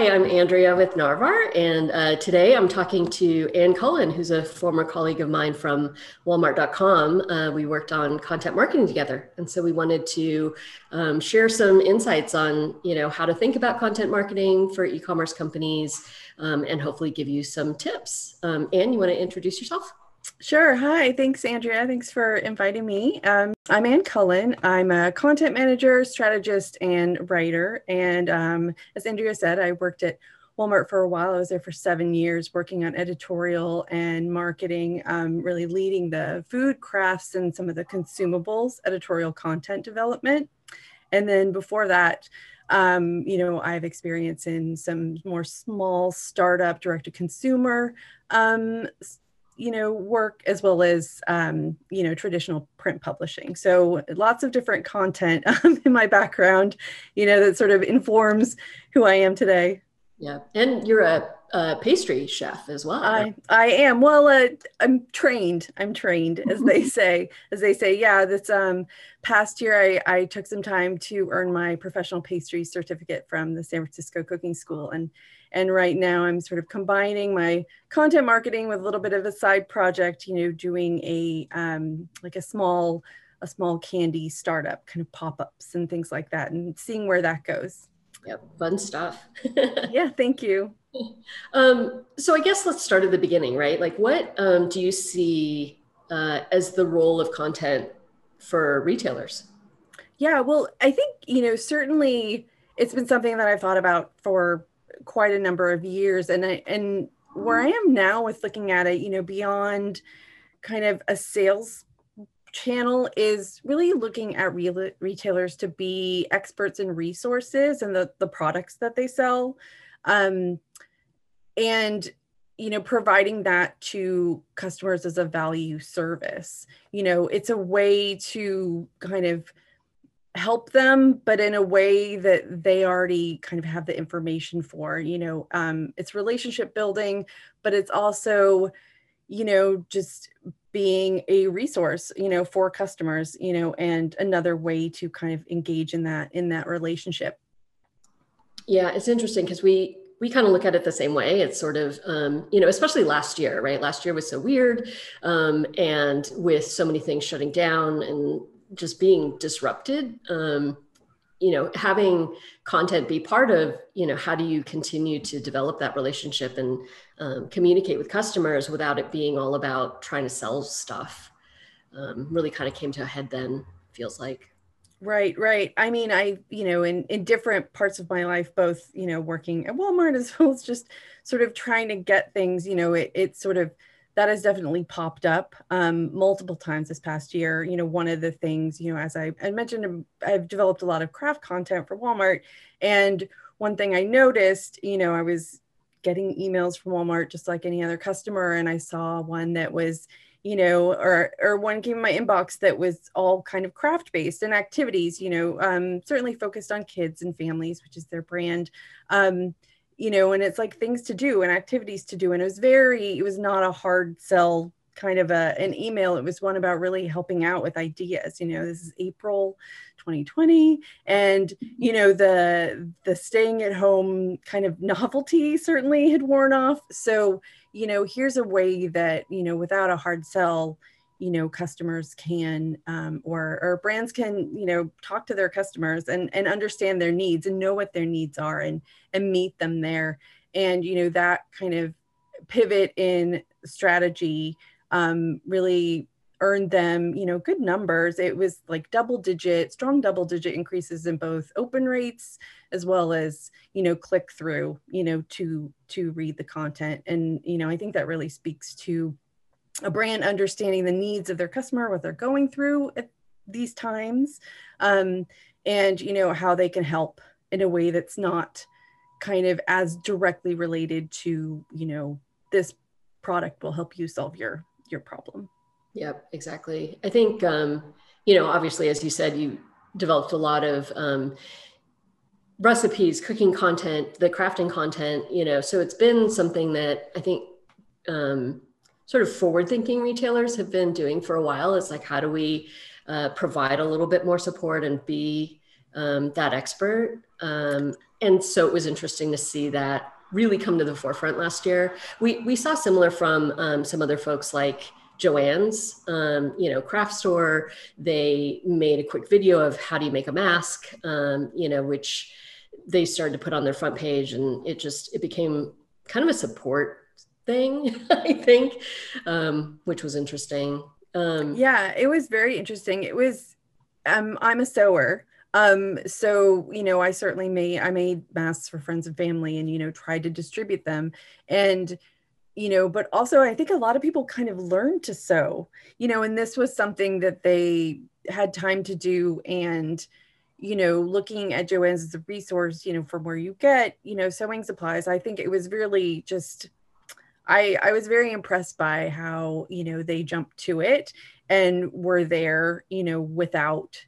[0.00, 4.42] Hi, I'm Andrea with Narvar, and uh, today I'm talking to Ann Cullen, who's a
[4.42, 5.94] former colleague of mine from
[6.26, 7.20] Walmart.com.
[7.30, 10.54] Uh, we worked on content marketing together, and so we wanted to
[10.90, 15.34] um, share some insights on, you know, how to think about content marketing for e-commerce
[15.34, 16.02] companies,
[16.38, 18.36] um, and hopefully give you some tips.
[18.42, 19.92] Um, Ann, you want to introduce yourself?
[20.42, 20.74] Sure.
[20.74, 21.12] Hi.
[21.12, 21.86] Thanks, Andrea.
[21.86, 23.20] Thanks for inviting me.
[23.24, 24.56] Um, I'm Ann Cullen.
[24.62, 27.84] I'm a content manager, strategist, and writer.
[27.88, 30.18] And um, as Andrea said, I worked at
[30.58, 31.34] Walmart for a while.
[31.34, 36.42] I was there for seven years working on editorial and marketing, um, really leading the
[36.48, 40.48] food, crafts, and some of the consumables editorial content development.
[41.12, 42.30] And then before that,
[42.70, 47.92] um, you know, I have experience in some more small startup direct to consumer
[48.30, 48.86] um,
[49.60, 53.54] you know work as well as um, you know traditional print publishing.
[53.54, 56.76] So lots of different content um, in my background
[57.14, 58.56] you know that sort of informs
[58.94, 59.82] who i am today.
[60.18, 63.02] Yeah and you're a, a pastry chef as well.
[63.02, 64.00] I i am.
[64.00, 64.48] Well uh,
[64.80, 65.68] i'm trained.
[65.76, 67.98] I'm trained as they say as they say.
[67.98, 68.86] Yeah this um
[69.22, 73.62] past year I, I took some time to earn my professional pastry certificate from the
[73.62, 75.10] san francisco cooking school and
[75.52, 79.24] and right now I'm sort of combining my content marketing with a little bit of
[79.24, 83.02] a side project, you know, doing a um, like a small
[83.42, 87.42] a small candy startup kind of pop-ups and things like that and seeing where that
[87.44, 87.88] goes.
[88.26, 89.26] Yep, fun stuff.
[89.90, 90.74] yeah, thank you.
[91.52, 93.80] Um, so I guess let's start at the beginning, right?
[93.80, 97.88] Like what um, do you see uh, as the role of content
[98.38, 99.44] for retailers?
[100.18, 104.66] Yeah, well, I think, you know, certainly it's been something that I've thought about for
[105.04, 106.30] quite a number of years.
[106.30, 110.02] And I, and where I am now with looking at it, you know, beyond
[110.62, 111.84] kind of a sales
[112.52, 118.26] channel is really looking at real retailers to be experts in resources and the, the
[118.26, 119.56] products that they sell.
[120.04, 120.58] Um,
[121.56, 122.08] and
[122.60, 126.66] you know providing that to customers as a value service.
[126.92, 129.50] You know it's a way to kind of
[130.36, 134.98] help them but in a way that they already kind of have the information for
[134.98, 137.24] you know um, it's relationship building
[137.62, 138.70] but it's also
[139.28, 140.28] you know just
[140.72, 145.44] being a resource you know for customers you know and another way to kind of
[145.50, 147.40] engage in that in that relationship
[148.68, 151.40] yeah it's interesting because we we kind of look at it the same way.
[151.40, 153.80] It's sort of, um, you know, especially last year, right?
[153.80, 154.90] Last year was so weird.
[155.22, 158.42] Um, and with so many things shutting down and
[158.74, 160.76] just being disrupted um,
[161.40, 165.78] you know having content be part of you know how do you continue to develop
[165.80, 166.78] that relationship and
[167.18, 171.30] um, communicate with customers without it being all about trying to sell stuff
[171.96, 174.48] um, really kind of came to a head then feels like.
[175.02, 175.72] Right right.
[175.78, 179.18] I mean i you know in in different parts of my life both you know
[179.18, 180.90] working at walmart as well as just
[181.22, 183.72] sort of trying to get things you know it, it sort of
[184.14, 187.62] that has definitely popped up um, multiple times this past year.
[187.62, 190.82] You know, one of the things, you know, as I, I mentioned, um, I've developed
[190.82, 192.40] a lot of craft content for Walmart.
[192.80, 193.28] And
[193.58, 195.60] one thing I noticed, you know, I was
[196.02, 198.54] getting emails from Walmart just like any other customer.
[198.54, 200.08] And I saw one that was,
[200.42, 204.10] you know, or or one came in my inbox that was all kind of craft
[204.12, 208.22] based and activities, you know, um, certainly focused on kids and families, which is their
[208.22, 208.70] brand.
[209.10, 209.54] Um,
[210.00, 212.32] you know, and it's like things to do and activities to do.
[212.32, 216.16] And it was very, it was not a hard sell kind of a, an email.
[216.16, 218.40] It was one about really helping out with ideas.
[218.40, 219.58] You know, this is April
[219.98, 226.54] 2020, and you know the the staying at home kind of novelty certainly had worn
[226.54, 226.80] off.
[226.90, 230.78] So you know, here's a way that you know without a hard sell,
[231.20, 236.08] you know customers can um, or or brands can you know talk to their customers
[236.08, 238.80] and and understand their needs and know what their needs are and
[239.12, 240.18] and meet them there.
[240.54, 241.94] And you know that kind of
[242.48, 244.56] pivot in strategy
[244.90, 246.08] um, really
[246.40, 248.18] earned them you know good numbers.
[248.18, 252.38] It was like double digit strong double digit increases in both open rates
[252.72, 257.02] as well as you know click through you know to to read the content.
[257.06, 259.14] And you know i think that really speaks to
[259.82, 263.10] a brand understanding the needs of their customer, what they're going through at
[263.46, 264.40] these times,
[264.80, 265.26] um,
[265.66, 267.20] and you know how they can help
[267.52, 268.64] in a way that's not
[269.20, 272.18] kind of as directly related to you know
[272.52, 272.74] this
[273.22, 275.48] product will help you solve your your problem.
[275.94, 276.98] Yep, exactly.
[277.04, 277.82] I think um,
[278.26, 279.58] you know obviously as you said you
[279.96, 281.36] developed a lot of um,
[282.60, 285.24] recipes, cooking content, the crafting content.
[285.30, 287.44] You know, so it's been something that I think.
[288.08, 288.62] Um,
[289.10, 292.30] sort of forward thinking retailers have been doing for a while is like how do
[292.30, 292.68] we
[293.08, 295.60] uh, provide a little bit more support and be
[295.96, 297.20] um, that expert.
[297.40, 301.66] Um, and so it was interesting to see that really come to the forefront last
[301.66, 301.96] year.
[302.20, 304.82] We, we saw similar from um, some other folks like
[305.18, 307.72] Joann's, um, you know, craft store.
[307.98, 311.82] They made a quick video of how do you make a mask, um, you know,
[311.82, 312.32] which
[312.86, 315.72] they started to put on their front page, and it just it became
[316.06, 316.99] kind of a support
[317.50, 318.74] thing, I think,
[319.26, 320.82] um, which was interesting.
[321.14, 323.02] Um, yeah, it was very interesting.
[323.02, 323.56] It was,
[324.06, 325.24] um, I'm a sewer.
[325.52, 329.68] Um, so, you know, I certainly made, I made masks for friends and family and,
[329.68, 331.10] you know, tried to distribute them.
[331.48, 331.98] And,
[332.54, 335.68] you know, but also I think a lot of people kind of learned to sew,
[335.98, 339.40] you know, and this was something that they had time to do.
[339.44, 340.06] And,
[340.56, 344.14] you know, looking at Joann's as a resource, you know, from where you get, you
[344.14, 346.70] know, sewing supplies, I think it was really just
[347.50, 351.12] I, I was very impressed by how, you know, they jumped to it
[351.48, 353.98] and were there, you know, without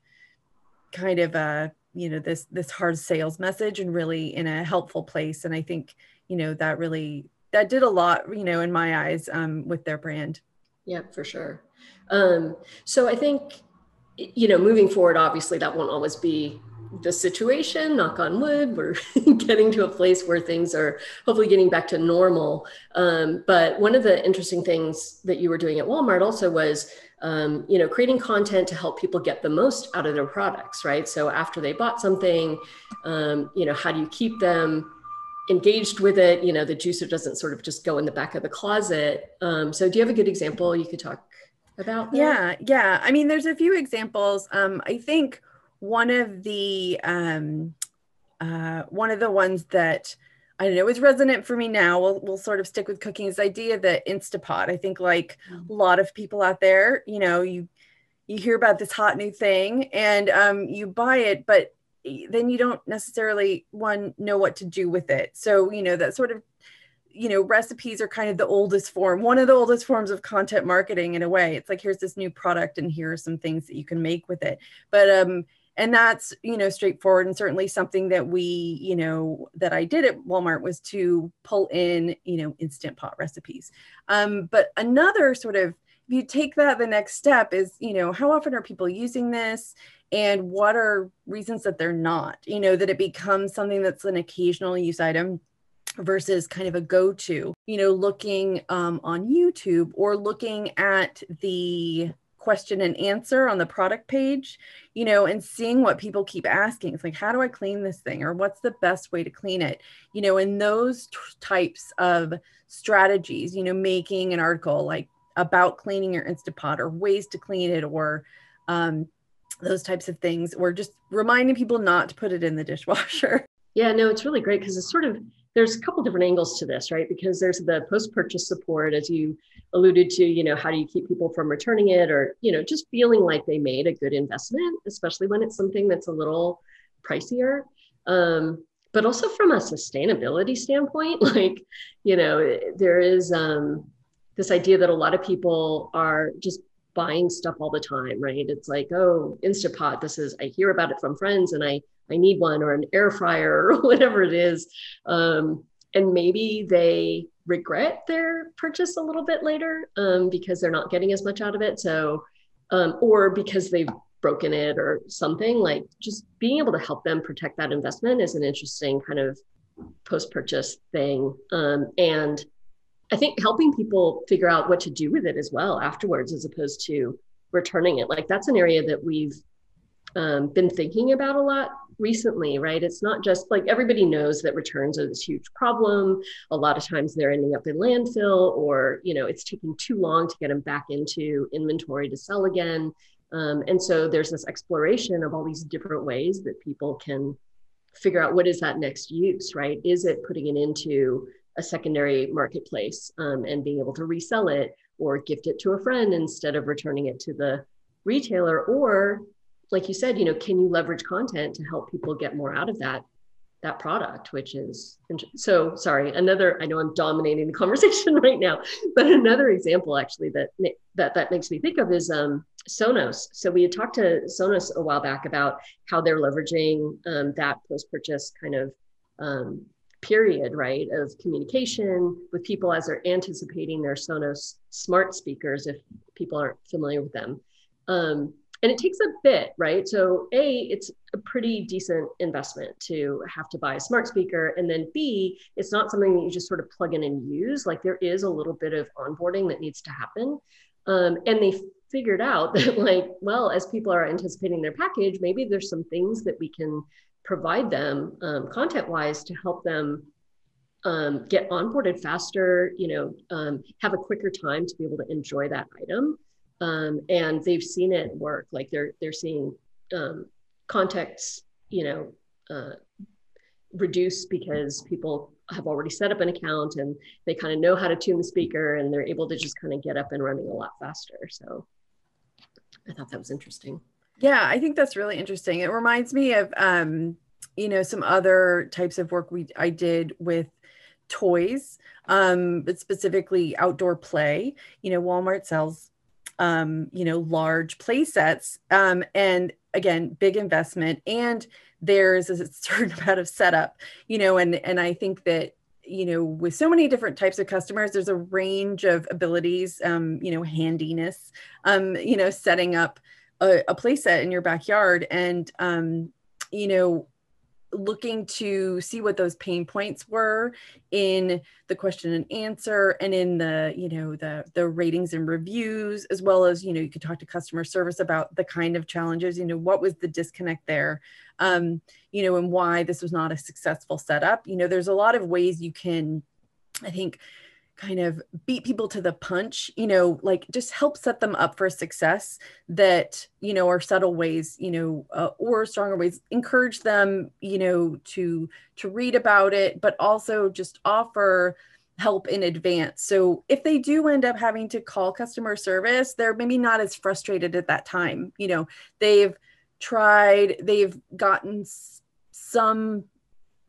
[0.93, 5.03] kind of a, you know, this this hard sales message and really in a helpful
[5.03, 5.45] place.
[5.45, 5.95] And I think,
[6.29, 9.85] you know, that really that did a lot, you know, in my eyes um, with
[9.85, 10.41] their brand.
[10.87, 11.63] Yeah, for sure.
[12.11, 13.61] Um, so I think,
[14.17, 16.61] you know, moving forward, obviously that won't always be
[17.01, 18.95] the situation, knock on wood, we're
[19.39, 22.67] getting to a place where things are hopefully getting back to normal.
[22.95, 26.93] Um, but one of the interesting things that you were doing at Walmart also was,
[27.23, 30.85] um, you know, creating content to help people get the most out of their products,
[30.85, 31.09] right?
[31.09, 32.59] So after they bought something,
[33.05, 34.93] um, you know, how do you keep them
[35.51, 36.45] engaged with it?
[36.45, 39.37] You know, the juicer doesn't sort of just go in the back of the closet.
[39.41, 41.25] Um, so do you have a good example you could talk
[41.79, 42.11] about?
[42.11, 42.17] That?
[42.19, 43.01] Yeah, yeah.
[43.03, 44.49] I mean, there's a few examples.
[44.53, 45.41] Um, I think
[45.83, 47.75] one of the um,
[48.41, 50.15] uh, one of the ones that
[50.57, 52.01] I don't know is resonant for me now.
[52.01, 53.27] We'll we'll sort of stick with cooking.
[53.27, 54.71] This idea that Instapot.
[54.71, 55.69] I think like mm.
[55.69, 57.69] a lot of people out there, you know, you
[58.29, 61.75] you hear about this hot new thing and um, you buy it, but
[62.05, 65.33] then you don't necessarily one know what to do with it.
[65.35, 66.43] So you know that sort of
[67.11, 70.23] you know recipes are kind of the oldest form one of the oldest forms of
[70.23, 73.37] content marketing in a way it's like here's this new product and here are some
[73.37, 74.59] things that you can make with it
[74.91, 75.45] but um
[75.77, 80.05] and that's you know straightforward and certainly something that we you know that i did
[80.05, 83.71] at walmart was to pull in you know instant pot recipes.
[84.09, 85.75] Um, but another sort of
[86.09, 89.31] if you take that the next step is you know how often are people using
[89.31, 89.75] this?
[90.11, 92.37] And what are reasons that they're not?
[92.47, 95.41] You know that it becomes something that's an occasional use item
[95.97, 102.11] versus kind of a go-to you know looking um, on youtube or looking at the
[102.43, 104.59] question and answer on the product page,
[104.95, 106.93] you know, and seeing what people keep asking.
[106.93, 108.25] It's like, how do I clean this thing?
[108.25, 109.81] Or what's the best way to clean it?
[110.13, 112.35] You know, and those t- types of
[112.67, 117.71] strategies, you know, making an article like about cleaning your Instapot or ways to clean
[117.71, 118.25] it or
[118.67, 119.07] um,
[119.61, 123.47] those types of things, or just reminding people not to put it in the dishwasher.
[123.75, 125.17] Yeah, no, it's really great because it's sort of
[125.55, 127.09] there's a couple different angles to this, right?
[127.09, 129.37] Because there's the post-purchase support, as you
[129.75, 132.63] alluded to, you know, how do you keep people from returning it or, you know,
[132.63, 136.61] just feeling like they made a good investment, especially when it's something that's a little
[137.07, 137.63] pricier.
[138.07, 141.63] Um, but also from a sustainability standpoint, like,
[142.05, 143.91] you know, there is um,
[144.37, 146.61] this idea that a lot of people are just
[146.95, 148.45] buying stuff all the time, right?
[148.49, 151.81] It's like, oh, Instapot, this is, I hear about it from friends and I
[152.11, 154.69] I need one or an air fryer or whatever it is.
[155.07, 160.91] Um, and maybe they regret their purchase a little bit later um, because they're not
[160.91, 161.81] getting as much out of it.
[161.81, 162.25] So,
[162.71, 163.89] um, or because they've
[164.23, 168.37] broken it or something like just being able to help them protect that investment is
[168.37, 169.39] an interesting kind of
[170.05, 171.35] post purchase thing.
[171.51, 172.43] Um, and
[173.13, 176.47] I think helping people figure out what to do with it as well afterwards, as
[176.47, 177.19] opposed to
[177.53, 178.09] returning it.
[178.09, 179.35] Like that's an area that we've
[180.17, 182.83] um, been thinking about a lot recently, right?
[182.83, 186.23] It's not just like everybody knows that returns are this huge problem.
[186.51, 190.01] A lot of times they're ending up in landfill or, you know, it's taking too
[190.01, 192.93] long to get them back into inventory to sell again.
[193.33, 197.37] Um, and so there's this exploration of all these different ways that people can
[197.95, 199.79] figure out what is that next use, right?
[199.85, 201.29] Is it putting it into
[201.59, 205.83] a secondary marketplace um, and being able to resell it or gift it to a
[205.83, 207.65] friend instead of returning it to the
[208.05, 209.23] retailer or
[209.71, 212.69] like you said, you know, can you leverage content to help people get more out
[212.69, 213.03] of that
[213.63, 214.99] that product, which is
[215.37, 216.13] so sorry.
[216.13, 218.61] Another, I know I'm dominating the conversation right now,
[218.97, 220.49] but another example actually that
[220.97, 223.29] that that makes me think of is um, Sonos.
[223.33, 227.59] So we had talked to Sonos a while back about how they're leveraging um, that
[227.69, 228.73] post-purchase kind of
[229.21, 229.65] um,
[230.03, 235.77] period, right, of communication with people as they're anticipating their Sonos smart speakers, if
[236.15, 237.41] people aren't familiar with them.
[237.89, 239.89] Um, and it takes a bit, right?
[239.89, 244.71] So a, it's a pretty decent investment to have to buy a smart speaker, and
[244.71, 247.67] then b, it's not something that you just sort of plug in and use.
[247.67, 250.39] Like there is a little bit of onboarding that needs to happen,
[250.87, 255.45] um, and they figured out that like, well, as people are anticipating their package, maybe
[255.45, 256.85] there's some things that we can
[257.25, 260.03] provide them um, content wise to help them
[260.85, 265.07] um, get onboarded faster, you know, um, have a quicker time to be able to
[265.09, 266.19] enjoy that item.
[266.61, 268.47] Um, and they've seen it work.
[268.53, 269.55] Like they're they're seeing
[269.95, 270.27] um,
[270.69, 272.13] contacts, you know,
[272.51, 272.75] uh,
[273.73, 277.89] reduce because people have already set up an account and they kind of know how
[277.89, 280.47] to tune the speaker and they're able to just kind of get up and running
[280.47, 281.29] a lot faster.
[281.31, 281.67] So
[282.89, 283.81] I thought that was interesting.
[284.23, 285.61] Yeah, I think that's really interesting.
[285.61, 287.17] It reminds me of um,
[287.57, 290.47] you know, some other types of work we I did with
[291.09, 294.55] toys, um, but specifically outdoor play.
[294.81, 295.91] You know, Walmart sells,
[296.39, 298.61] um, you know, large play sets.
[298.71, 301.03] Um, and again, big investment.
[301.05, 301.45] And
[301.81, 303.77] there's a certain amount of setup,
[304.07, 307.49] you know, and, and I think that, you know, with so many different types of
[307.49, 311.33] customers, there's a range of abilities, um, you know, handiness,
[311.65, 313.01] um, you know, setting up
[313.43, 315.07] a, a play set in your backyard.
[315.11, 316.13] And, um,
[316.51, 317.09] you know,
[317.73, 320.53] looking to see what those pain points were
[320.91, 326.05] in the question and answer and in the you know the the ratings and reviews
[326.07, 328.87] as well as you know you could talk to customer service about the kind of
[328.87, 331.01] challenges you know what was the disconnect there
[331.39, 331.81] um
[332.11, 335.15] you know and why this was not a successful setup you know there's a lot
[335.15, 336.23] of ways you can
[336.85, 337.19] i think
[337.83, 341.59] kind of beat people to the punch, you know, like just help set them up
[341.59, 346.81] for success that, you know, are subtle ways, you know, uh, or stronger ways, encourage
[346.81, 351.57] them, you know, to to read about it, but also just offer
[351.99, 353.03] help in advance.
[353.03, 356.95] So if they do end up having to call customer service, they're maybe not as
[356.95, 358.33] frustrated at that time.
[358.39, 358.69] You know,
[359.01, 359.37] they've
[359.81, 361.65] tried, they've gotten
[362.31, 363.05] some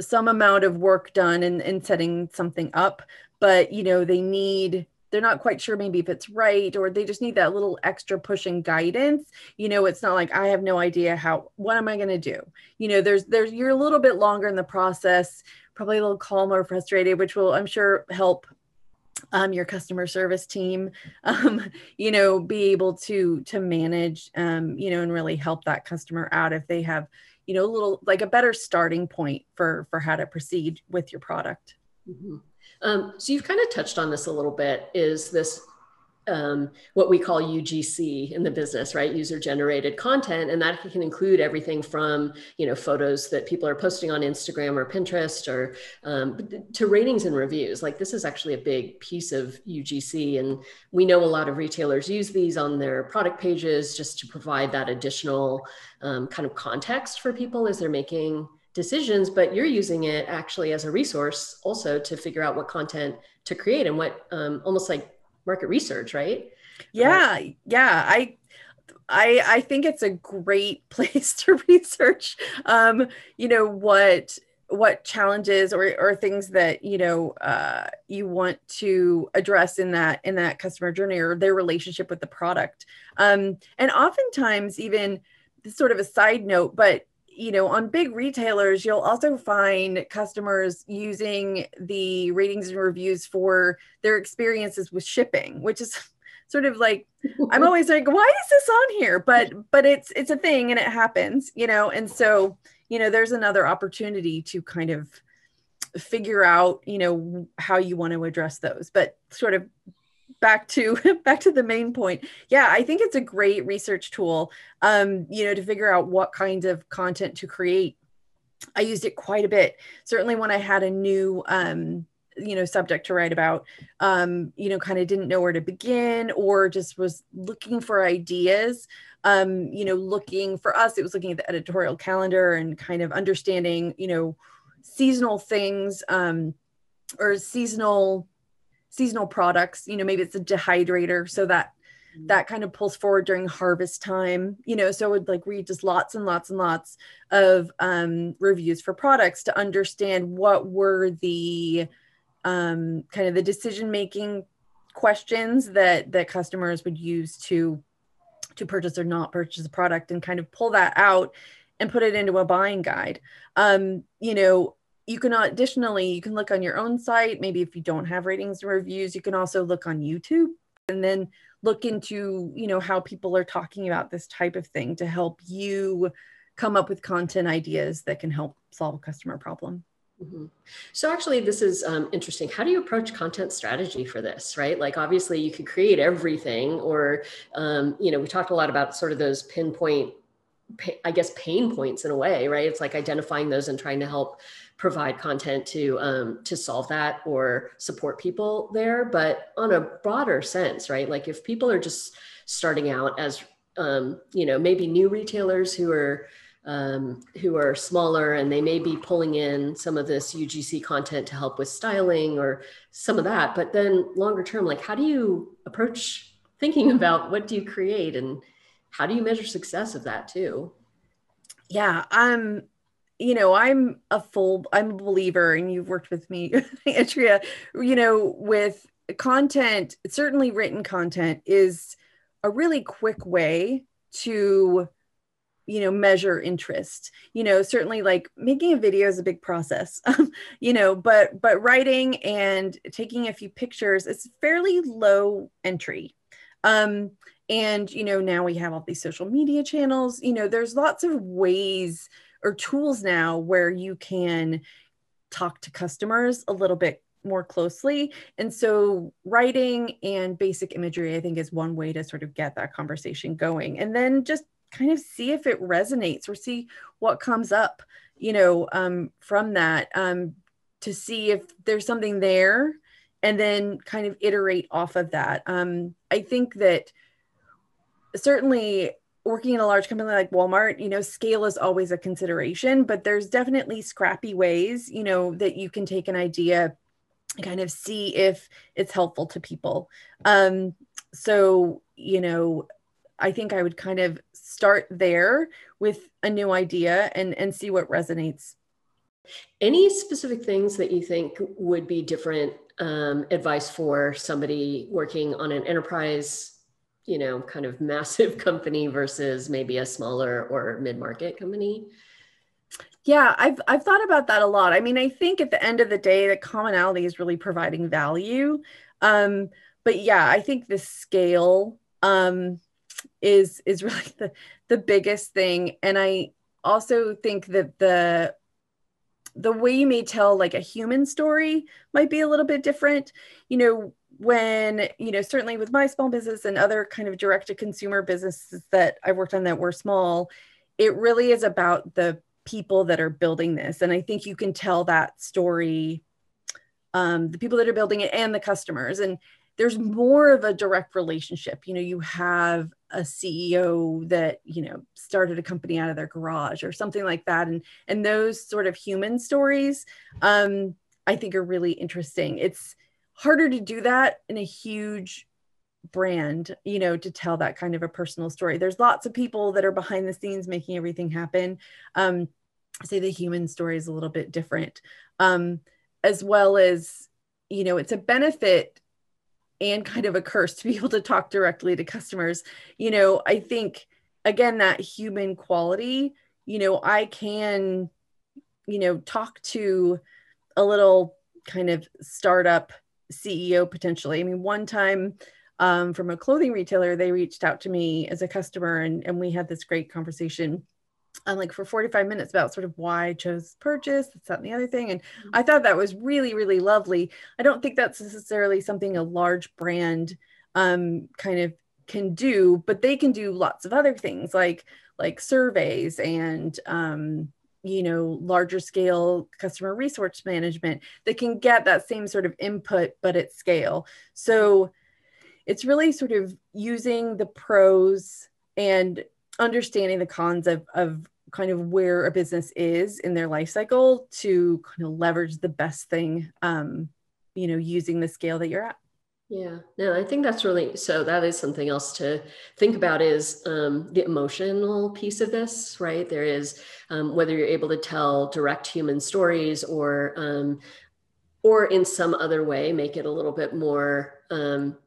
[0.02, 3.04] some amount of work done in, in setting something up
[3.44, 7.04] but you know they need they're not quite sure maybe if it's right or they
[7.04, 9.30] just need that little extra push and guidance.
[9.58, 12.18] You know it's not like i have no idea how what am i going to
[12.18, 12.40] do?
[12.78, 15.44] You know there's there's you're a little bit longer in the process
[15.76, 18.48] probably a little calmer frustrated which will i'm sure help
[19.34, 20.92] um, your customer service team
[21.26, 25.84] um, you know be able to to manage um, you know and really help that
[25.84, 27.08] customer out if they have
[27.46, 31.12] you know a little like a better starting point for for how to proceed with
[31.12, 31.76] your product.
[32.10, 32.38] Mm-hmm.
[32.84, 34.90] Um, so you've kind of touched on this a little bit.
[34.94, 35.62] Is this
[36.28, 39.14] um, what we call UGC in the business, right?
[39.14, 43.76] User generated content, and that can include everything from you know photos that people are
[43.76, 46.38] posting on Instagram or Pinterest, or um,
[46.74, 47.84] to ratings and reviews.
[47.84, 51.58] Like this is actually a big piece of UGC, and we know a lot of
[51.58, 55.66] retailers use these on their product pages just to provide that additional
[56.02, 60.74] um, kind of context for people as they're making decisions, but you're using it actually
[60.74, 63.16] as a resource also to figure out what content
[63.46, 65.10] to create and what um, almost like
[65.46, 66.50] market research, right?
[66.92, 68.04] Yeah, uh, yeah.
[68.08, 68.38] I
[69.10, 72.38] I I think it's a great place to research.
[72.66, 74.38] Um, you know what
[74.74, 80.20] what challenges or, or things that you know uh, you want to address in that
[80.24, 82.86] in that customer journey or their relationship with the product
[83.18, 85.20] um, and oftentimes even
[85.68, 90.84] sort of a side note but you know, on big retailers, you'll also find customers
[90.88, 95.98] using the ratings and reviews for their experiences with shipping, which is
[96.48, 97.08] sort of like
[97.52, 99.20] I'm always like, why is this on here?
[99.20, 102.58] But but it's it's a thing and it happens, you know, and so
[102.90, 105.10] you know, there's another opportunity to kind of
[105.98, 108.92] figure out, you know, how you want to address those.
[108.94, 109.68] But sort of
[110.44, 112.26] back to back to the main point.
[112.50, 116.34] Yeah i think it's a great research tool um you know to figure out what
[116.34, 117.98] kinds of content to create.
[118.76, 119.78] I used it quite a bit.
[120.04, 123.66] Certainly when i had a new um you know subject to write about
[124.00, 128.04] um you know kind of didn't know where to begin or just was looking for
[128.04, 128.88] ideas
[129.24, 133.04] um you know looking for us it was looking at the editorial calendar and kind
[133.04, 134.36] of understanding you know
[134.82, 136.56] seasonal things um
[137.20, 138.28] or seasonal
[138.94, 141.74] seasonal products you know maybe it's a dehydrator so that
[142.16, 142.28] mm-hmm.
[142.28, 145.66] that kind of pulls forward during harvest time you know so I would like read
[145.66, 146.98] just lots and lots and lots
[147.32, 151.88] of um, reviews for products to understand what were the
[152.44, 154.46] um, kind of the decision making
[154.94, 157.84] questions that that customers would use to
[158.58, 161.34] to purchase or not purchase a product and kind of pull that out
[161.80, 163.22] and put it into a buying guide
[163.56, 167.76] um, you know you can additionally you can look on your own site maybe if
[167.76, 170.48] you don't have ratings and reviews you can also look on youtube
[170.90, 171.28] and then
[171.62, 175.40] look into you know how people are talking about this type of thing to help
[175.46, 176.12] you
[176.56, 179.84] come up with content ideas that can help solve a customer problem
[180.24, 180.46] Mm-hmm.
[180.94, 182.50] So actually, this is um, interesting.
[182.50, 184.58] How do you approach content strategy for this?
[184.58, 187.24] Right, like obviously you could create everything, or
[187.56, 190.14] um, you know, we talked a lot about sort of those pinpoint,
[191.04, 192.48] I guess, pain points in a way.
[192.48, 194.40] Right, it's like identifying those and trying to help
[194.84, 199.06] provide content to um, to solve that or support people there.
[199.06, 203.42] But on a broader sense, right, like if people are just starting out as
[203.78, 206.28] um, you know maybe new retailers who are
[206.66, 211.28] um, who are smaller and they may be pulling in some of this UGC content
[211.28, 213.56] to help with styling or some of that.
[213.56, 218.18] But then longer term, like how do you approach thinking about what do you create
[218.18, 218.44] and
[218.90, 220.74] how do you measure success of that too?
[221.70, 222.64] Yeah, I'm
[223.20, 226.54] you know, I'm a full I'm a believer and you've worked with me,
[226.86, 227.42] Andrea,
[227.76, 228.86] you know, with
[229.18, 231.96] content, certainly written content is
[232.44, 234.88] a really quick way to
[235.66, 237.12] you know measure interest.
[237.34, 240.02] You know certainly like making a video is a big process
[240.60, 246.16] you know but but writing and taking a few pictures is fairly low entry.
[246.64, 247.12] Um
[247.50, 251.04] and you know now we have all these social media channels you know there's lots
[251.04, 252.10] of ways
[252.44, 254.62] or tools now where you can
[255.32, 258.14] talk to customers a little bit more closely.
[258.38, 262.56] And so, writing and basic imagery, I think, is one way to sort of get
[262.56, 263.80] that conversation going.
[263.80, 266.68] And then just kind of see if it resonates or see
[267.00, 267.82] what comes up,
[268.18, 270.36] you know, um, from that um,
[270.82, 272.74] to see if there's something there
[273.22, 275.44] and then kind of iterate off of that.
[275.46, 276.92] Um, I think that
[278.16, 278.92] certainly
[279.26, 283.04] working in a large company like Walmart, you know, scale is always a consideration, but
[283.04, 286.76] there's definitely scrappy ways, you know, that you can take an idea
[287.42, 289.90] kind of see if it's helpful to people.
[290.26, 290.76] Um,
[291.14, 292.68] so, you know,
[293.18, 297.70] I think I would kind of start there with a new idea and and see
[297.70, 298.56] what resonates.
[299.62, 305.52] Any specific things that you think would be different um, advice for somebody working on
[305.52, 306.53] an enterprise,
[307.06, 311.86] you know, kind of massive company versus maybe a smaller or mid-market company?
[313.04, 314.72] Yeah, I've I've thought about that a lot.
[314.72, 317.90] I mean, I think at the end of the day, the commonality is really providing
[317.90, 318.62] value.
[319.02, 319.50] Um,
[319.84, 322.62] but yeah, I think the scale um,
[323.22, 324.32] is is really the
[324.68, 326.30] the biggest thing and i
[326.64, 328.34] also think that the
[329.36, 333.12] the way you may tell like a human story might be a little bit different
[333.50, 337.48] you know when you know certainly with my small business and other kind of direct
[337.48, 340.30] to consumer businesses that i've worked on that were small
[340.78, 343.82] it really is about the people that are building this.
[343.82, 346.04] And i think you can tell that story
[346.96, 349.00] um, the people that are building it and the customers.
[349.00, 349.18] And
[349.58, 351.68] there's more of a direct relationship.
[351.68, 356.08] You know you have a ceo that you know started a company out of their
[356.08, 357.48] garage or something like that.
[357.48, 359.86] And and those sort of human stories
[360.22, 360.76] um
[361.08, 362.38] i think are really interesting.
[362.38, 362.76] It's
[363.14, 365.28] harder to do that in a huge
[365.92, 368.58] brand you know to tell that kind of a personal story.
[368.58, 371.58] There's lots of people that are behind the scenes making everything happen.
[371.96, 372.30] Um
[372.86, 374.82] say the human story is a little bit different.
[375.20, 375.60] Um
[376.04, 377.10] as well as
[377.50, 378.80] you know it's a benefit
[379.60, 382.44] and kind of a curse to be able to talk directly to customers.
[382.78, 383.86] You know, I think
[384.26, 386.14] again that human quality,
[386.46, 387.90] you know, I can
[388.68, 390.00] you know talk to
[390.56, 392.72] a little kind of startup
[393.14, 394.20] CEO potentially.
[394.20, 395.16] I mean, one time
[395.60, 399.20] um, from a clothing retailer, they reached out to me as a customer and, and
[399.20, 400.64] we had this great conversation
[401.26, 404.46] um, like for 45 minutes about sort of why I chose purchase, that's that and
[404.46, 404.92] the other thing.
[404.92, 405.30] And mm-hmm.
[405.34, 407.12] I thought that was really, really lovely.
[407.40, 410.18] I don't think that's necessarily something a large brand
[410.56, 411.54] um, kind of
[411.88, 414.66] can do, but they can do lots of other things like
[415.00, 417.30] like surveys and um,
[417.64, 422.92] you know larger scale customer resource management that can get that same sort of input
[423.02, 423.88] but at scale.
[424.14, 424.72] So
[425.46, 429.04] it's really sort of using the pros and
[429.40, 434.08] understanding the cons of, of kind of where a business is in their life cycle
[434.12, 436.90] to kind of leverage the best thing um,
[437.34, 438.76] you know using the scale that you're at
[439.34, 439.58] yeah.
[439.80, 442.22] No i think that's really so that is something else to
[442.58, 446.08] think about is um, the emotional piece of this right?
[446.08, 450.60] There is um, whether you're able to tell direct human stories or um,
[451.42, 454.78] or in some other way make it a little bit more um,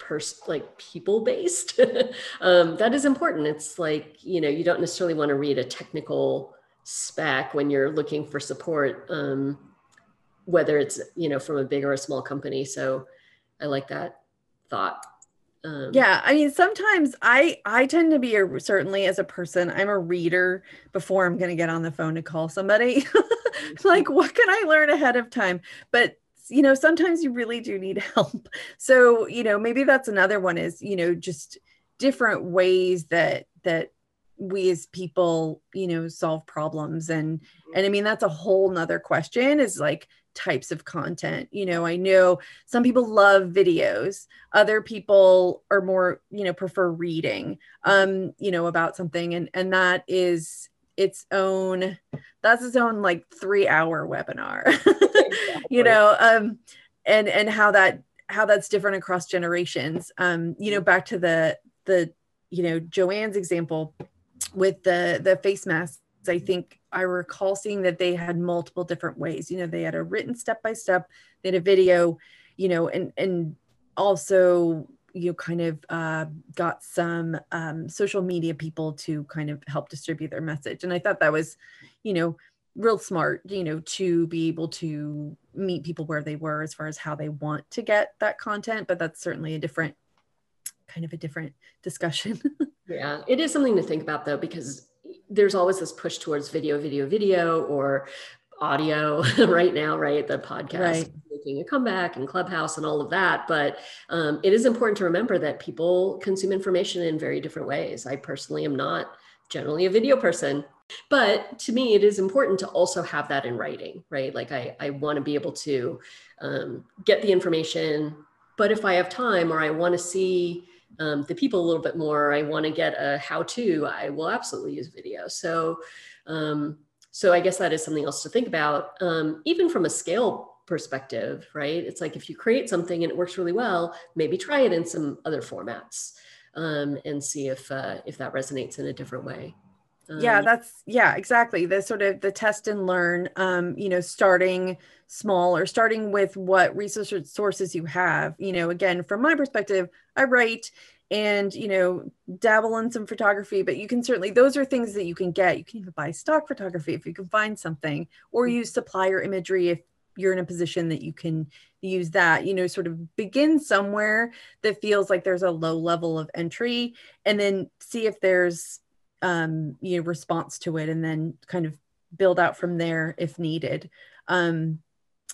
[0.00, 1.78] pers- like people based
[2.40, 3.46] um, that is important.
[3.46, 7.92] It's like you know you don't necessarily want to read a technical spec when you're
[7.92, 9.56] looking for support um,
[10.46, 12.64] whether it's you know from a big or a small company.
[12.64, 13.06] So
[13.60, 14.20] i like that
[14.70, 15.04] thought.
[15.64, 19.72] Um, yeah i mean sometimes i i tend to be a certainly as a person
[19.72, 23.04] i'm a reader before i'm going to get on the phone to call somebody.
[23.84, 25.60] Like what can i learn ahead of time?
[25.90, 26.16] But
[26.48, 28.48] you know sometimes you really do need help.
[28.78, 31.58] So you know maybe that's another one is you know just
[31.98, 33.92] different ways that that
[34.36, 37.10] we as people you know solve problems.
[37.10, 37.40] And
[37.74, 41.84] and i mean that's a whole nother question is like types of content you know
[41.84, 48.32] i know some people love videos other people are more you know prefer reading um
[48.38, 51.98] you know about something and and that is its own
[52.42, 55.62] that's its own like three hour webinar exactly.
[55.70, 56.58] you know um
[57.04, 61.58] and and how that how that's different across generations um you know back to the
[61.86, 62.12] the
[62.50, 63.94] you know joann's example
[64.54, 65.66] with the the face
[66.28, 69.50] masks I think I recall seeing that they had multiple different ways.
[69.50, 71.08] You know, they had a written step by step,
[71.42, 72.18] they had a video,
[72.56, 73.56] you know, and and
[73.96, 79.62] also you know, kind of uh, got some um, social media people to kind of
[79.66, 80.84] help distribute their message.
[80.84, 81.56] And I thought that was,
[82.02, 82.36] you know,
[82.76, 86.86] real smart, you know, to be able to meet people where they were as far
[86.86, 88.86] as how they want to get that content.
[88.86, 89.96] But that's certainly a different
[90.86, 92.40] kind of a different discussion.
[92.88, 94.87] yeah, it is something to think about though, because
[95.30, 98.08] there's always this push towards video, video, video, or
[98.60, 100.26] audio right now, right?
[100.26, 101.10] The podcast right.
[101.30, 103.46] making a comeback and Clubhouse and all of that.
[103.46, 108.06] But um, it is important to remember that people consume information in very different ways.
[108.06, 109.16] I personally am not
[109.48, 110.64] generally a video person.
[111.10, 114.34] But to me, it is important to also have that in writing, right?
[114.34, 116.00] Like I, I want to be able to
[116.40, 118.16] um, get the information,
[118.56, 120.64] but if I have time or I want to see
[120.98, 124.10] um, the people a little bit more, I want to get a how to, I
[124.10, 125.28] will absolutely use video.
[125.28, 125.78] So,
[126.26, 126.78] um,
[127.10, 130.56] so I guess that is something else to think about, um, even from a scale
[130.66, 131.82] perspective, right?
[131.84, 134.86] It's like if you create something and it works really well, maybe try it in
[134.86, 136.12] some other formats
[136.54, 139.54] um, and see if uh, if that resonates in a different way.
[140.08, 141.66] Yeah, um, that's yeah, exactly.
[141.66, 143.28] The sort of the test and learn.
[143.36, 148.34] Um, you know, starting small or starting with what resource sources you have.
[148.38, 150.70] You know, again, from my perspective, I write
[151.10, 155.06] and you know dabble in some photography but you can certainly those are things that
[155.06, 158.44] you can get you can even buy stock photography if you can find something or
[158.44, 158.56] mm-hmm.
[158.56, 159.80] use supplier imagery if
[160.16, 161.46] you're in a position that you can
[161.80, 166.18] use that you know sort of begin somewhere that feels like there's a low level
[166.18, 166.92] of entry
[167.24, 168.80] and then see if there's
[169.22, 171.76] um you know response to it and then kind of
[172.16, 173.90] build out from there if needed.
[174.26, 174.80] Um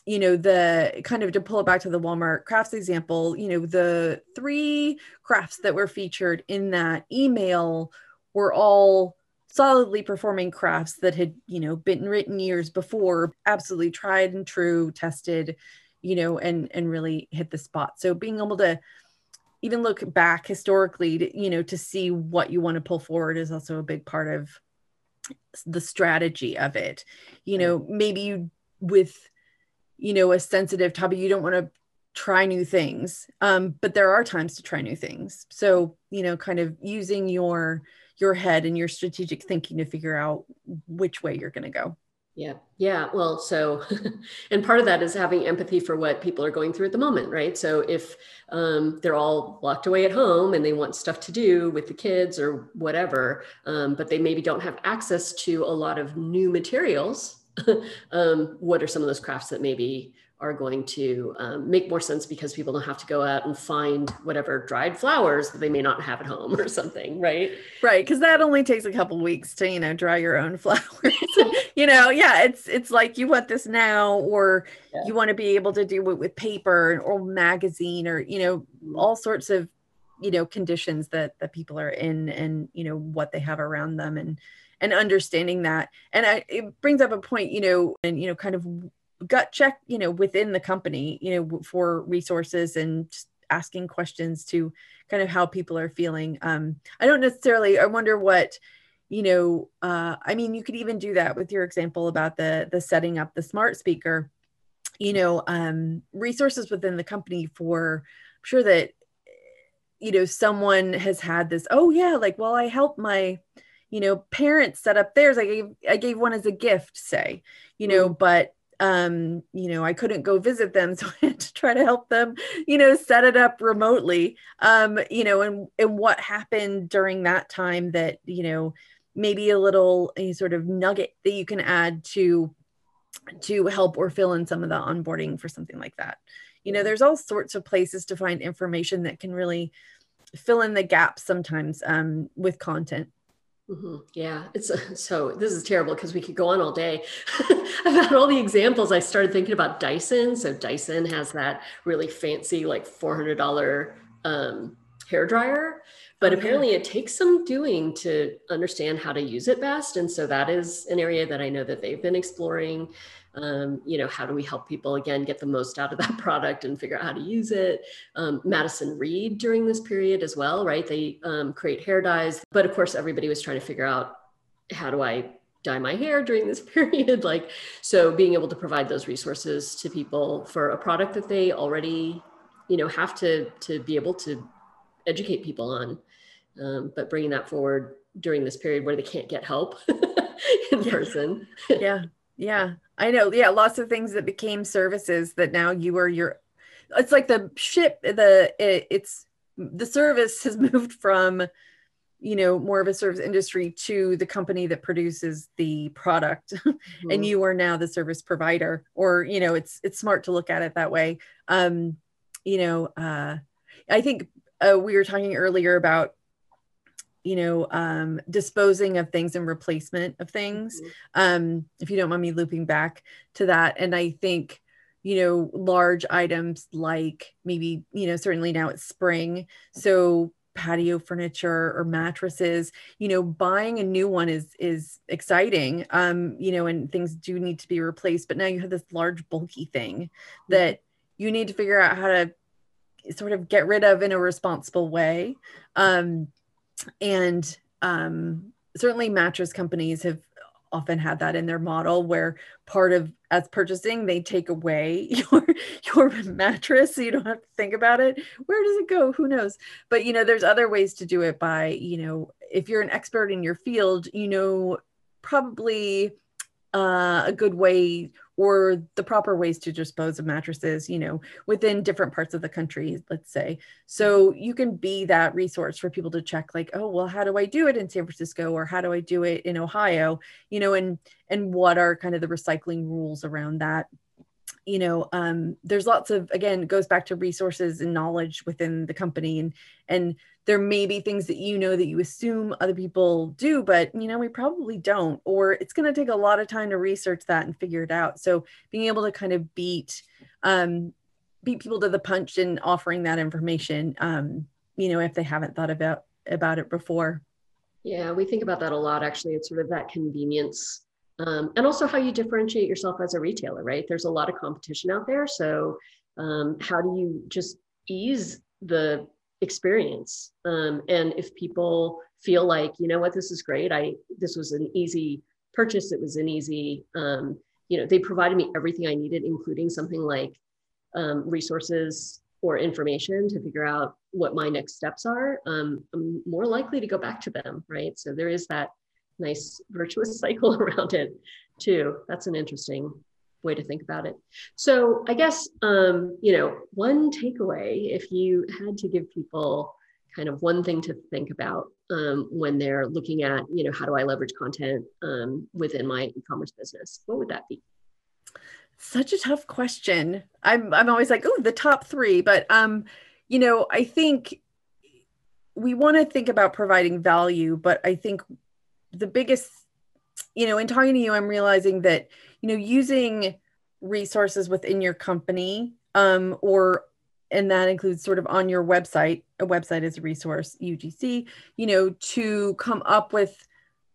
[0.06, 3.48] you know the kind of to pull it back to the walmart crafts example you
[3.48, 7.90] know the three crafts that were featured in that email
[8.34, 9.16] were all
[9.48, 14.90] solidly performing crafts that had you know been written years before absolutely tried and true
[14.90, 15.56] tested
[16.04, 17.94] you know and and really hit the spot.
[17.96, 18.78] So being able to
[19.64, 23.38] even look back historically to, you know to see what you want to pull forward
[23.38, 24.50] is also a big part of
[25.64, 27.04] the strategy of it.
[27.46, 28.50] You know maybe you
[28.80, 29.16] with
[29.96, 31.70] you know a sensitive topic you don't want to
[32.12, 35.46] try new things um, but there are times to try new things.
[35.50, 37.82] So you know kind of using your
[38.18, 40.44] your head and your strategic thinking to figure out
[40.86, 41.96] which way you're going to go
[42.36, 43.82] yeah yeah well so
[44.50, 46.98] and part of that is having empathy for what people are going through at the
[46.98, 47.56] moment right?
[47.56, 48.16] So if
[48.48, 51.94] um, they're all locked away at home and they want stuff to do with the
[51.94, 56.50] kids or whatever um, but they maybe don't have access to a lot of new
[56.50, 57.43] materials
[58.12, 60.14] um, what are some of those crafts that maybe
[60.44, 63.56] are going to um, make more sense because people don't have to go out and
[63.56, 67.52] find whatever dried flowers that they may not have at home or something, right?
[67.82, 70.82] Right, because that only takes a couple weeks to you know dry your own flowers.
[71.76, 75.02] you know, yeah, it's it's like you want this now, or yeah.
[75.06, 78.58] you want to be able to do it with paper or magazine, or you know
[78.58, 78.96] mm-hmm.
[78.96, 79.68] all sorts of
[80.20, 83.96] you know conditions that that people are in, and you know what they have around
[83.96, 84.38] them, and
[84.84, 85.88] and understanding that.
[86.12, 88.66] And I, it brings up a point you know and you know kind of
[89.26, 93.10] gut check you know within the company you know for resources and
[93.48, 94.72] asking questions to
[95.08, 96.38] kind of how people are feeling.
[96.42, 98.58] Um i don't necessarily i wonder what
[99.08, 102.68] you know uh i mean you could even do that with your example about the
[102.70, 104.30] the setting up the smart speaker.
[104.98, 108.90] You know um resources within the company for i'm sure that
[109.98, 113.38] you know someone has had this oh yeah like well i helped my
[113.94, 117.44] you know parents set up theirs i gave i gave one as a gift say
[117.78, 118.18] you know mm.
[118.18, 121.84] but um you know i couldn't go visit them so i had to try to
[121.84, 122.34] help them
[122.66, 127.48] you know set it up remotely um you know and and what happened during that
[127.48, 128.74] time that you know
[129.14, 132.52] maybe a little a sort of nugget that you can add to
[133.40, 136.18] to help or fill in some of the onboarding for something like that
[136.64, 139.70] you know there's all sorts of places to find information that can really
[140.34, 143.08] fill in the gaps sometimes um, with content.
[143.70, 143.96] Mm-hmm.
[144.12, 144.70] Yeah, it's
[145.02, 147.02] so this is terrible because we could go on all day
[147.86, 148.92] about all the examples.
[148.92, 150.36] I started thinking about Dyson.
[150.36, 154.76] So Dyson has that really fancy, like four hundred dollar um,
[155.08, 155.82] hair dryer,
[156.20, 156.76] but oh, apparently yeah.
[156.76, 159.96] it takes some doing to understand how to use it best.
[159.96, 162.88] And so that is an area that I know that they've been exploring
[163.36, 166.16] um, you know how do we help people again get the most out of that
[166.18, 167.84] product and figure out how to use it?
[168.16, 170.86] Um, madison reed during this period as well right?
[170.86, 174.18] They um, create hair dyes but of course everybody was trying to figure out
[174.72, 175.24] how do i
[175.64, 177.24] dye my hair during this period?
[177.24, 181.52] Like so being able to provide those resources to people for a product that they
[181.52, 182.22] already
[182.68, 184.48] you know have to to be able to
[185.06, 185.98] educate people on
[186.62, 190.90] um, but bringing that forward during this period where they can't get help in yeah.
[190.90, 191.48] person.
[191.68, 192.04] Yeah
[192.36, 193.32] yeah I know.
[193.32, 196.40] Yeah, lots of things that became services that now you are your.
[196.96, 198.00] It's like the ship.
[198.02, 201.42] The it, it's the service has moved from,
[202.20, 207.10] you know, more of a service industry to the company that produces the product, mm-hmm.
[207.10, 208.84] and you are now the service provider.
[208.94, 211.18] Or you know, it's it's smart to look at it that way.
[211.48, 211.96] Um,
[212.44, 213.38] you know, uh,
[213.90, 214.28] I think
[214.60, 216.14] uh, we were talking earlier about
[217.24, 221.20] you know um, disposing of things and replacement of things mm-hmm.
[221.20, 223.02] um, if you don't mind me looping back
[223.34, 224.60] to that and i think
[225.02, 231.76] you know large items like maybe you know certainly now it's spring so patio furniture
[231.76, 236.92] or mattresses you know buying a new one is is exciting um you know and
[236.92, 240.52] things do need to be replaced but now you have this large bulky thing mm-hmm.
[240.52, 240.80] that
[241.16, 242.32] you need to figure out how to
[243.16, 245.36] sort of get rid of in a responsible way
[245.76, 246.28] um
[247.00, 250.18] and um, certainly mattress companies have
[250.72, 255.46] often had that in their model where part of as purchasing they take away your
[255.94, 258.20] your mattress so you don't have to think about it.
[258.46, 259.12] Where does it go?
[259.12, 259.56] Who knows?
[259.88, 262.90] But you know there's other ways to do it by you know if you're an
[262.90, 264.78] expert in your field you know
[265.22, 266.12] probably
[266.74, 271.84] uh, a good way or the proper ways to dispose of mattresses, you know, within
[271.84, 273.58] different parts of the country, let's say.
[273.86, 277.38] So you can be that resource for people to check like, oh, well, how do
[277.38, 280.18] I do it in San Francisco or how do I do it in Ohio?
[280.50, 280.98] You know, and
[281.30, 283.86] and what are kind of the recycling rules around that?
[284.66, 288.94] You know um, there's lots of again goes back to resources and knowledge within the
[288.94, 289.52] company and
[289.88, 293.94] and there may be things that you know that you assume other people do but
[293.94, 296.76] you know we probably don't or it's going to take a lot of time to
[296.76, 298.20] research that and figure it out.
[298.20, 300.02] So being able to kind of beat
[300.42, 300.92] um,
[301.42, 304.46] beat people to the punch and offering that information um,
[304.76, 307.22] you know if they haven't thought about about it before.
[307.82, 310.83] Yeah we think about that a lot actually it's sort of that convenience
[311.18, 313.84] um, and also how you differentiate yourself as a retailer, right?
[313.88, 315.26] There's a lot of competition out there.
[315.26, 315.78] So,
[316.16, 319.06] um, how do you just ease the
[319.40, 320.32] experience?
[320.44, 324.52] Um, and if people feel like, you know what, this is great, I this was
[324.52, 325.22] an easy
[325.52, 329.70] purchase, it was an easy, um, you know, they provided me everything I needed, including
[329.70, 330.34] something like
[330.96, 335.40] um, resources or information to figure out what my next steps are.
[335.46, 337.98] Um, I'm more likely to go back to them, right?
[337.98, 338.68] So there is that
[339.18, 341.14] nice virtuous cycle around it
[341.58, 341.96] too.
[342.08, 342.92] That's an interesting
[343.42, 344.16] way to think about it.
[344.56, 349.74] So I guess um, you know one takeaway, if you had to give people
[350.16, 353.84] kind of one thing to think about um, when they're looking at you know how
[353.86, 357.62] do I leverage content um, within my e-commerce business, what would that be?
[358.78, 360.24] Such a tough question.
[360.42, 362.84] I'm I'm always like, oh, the top three, but um,
[363.28, 364.40] you know, I think
[365.54, 368.22] we want to think about providing value, but I think
[368.98, 369.50] the biggest
[370.34, 372.08] you know in talking to you i'm realizing that
[372.40, 373.34] you know using
[373.80, 376.84] resources within your company um, or
[377.30, 381.26] and that includes sort of on your website a website is a resource ugc
[381.56, 383.46] you know to come up with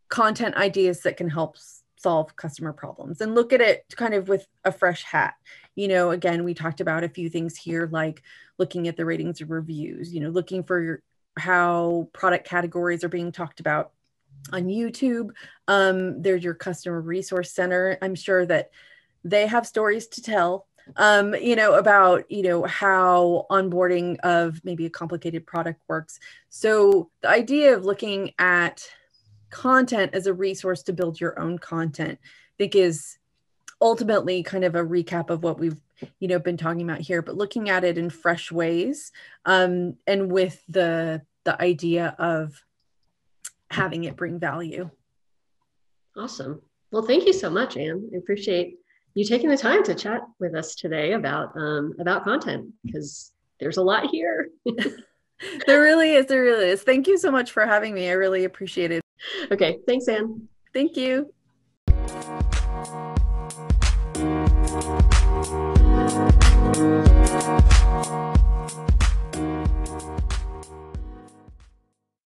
[0.10, 1.56] content ideas that can help
[2.00, 5.36] solve customer problems and look at it kind of with a fresh hat.
[5.76, 8.22] You know again we talked about a few things here like
[8.58, 11.02] looking at the ratings and reviews you know looking for
[11.38, 13.92] how product categories are being talked about
[14.52, 15.32] on YouTube.
[15.68, 17.98] Um, there's your customer resource center.
[18.02, 18.72] I'm sure that
[19.24, 24.86] they have stories to tell um, you know, about, you know, how onboarding of maybe
[24.86, 26.20] a complicated product works.
[26.50, 28.88] So the idea of looking at
[29.50, 33.18] content as a resource to build your own content, I think is
[33.82, 35.80] ultimately kind of a recap of what we've,
[36.20, 39.12] you know, been talking about here, but looking at it in fresh ways
[39.46, 42.62] um, and with the the idea of
[43.72, 44.90] having it bring value.
[46.18, 46.62] Awesome.
[46.92, 48.10] Well, thank you so much, Ann.
[48.14, 48.78] I appreciate
[49.14, 53.78] you taking the time to chat with us today about um, about content because there's
[53.78, 54.50] a lot here.
[55.68, 56.26] there really is.
[56.28, 56.84] There really is.
[56.84, 58.10] Thank you so much for having me.
[58.10, 59.04] I really appreciate it.
[59.52, 59.80] Okay.
[59.88, 60.48] Thanks, Ann.
[60.74, 61.34] Thank you.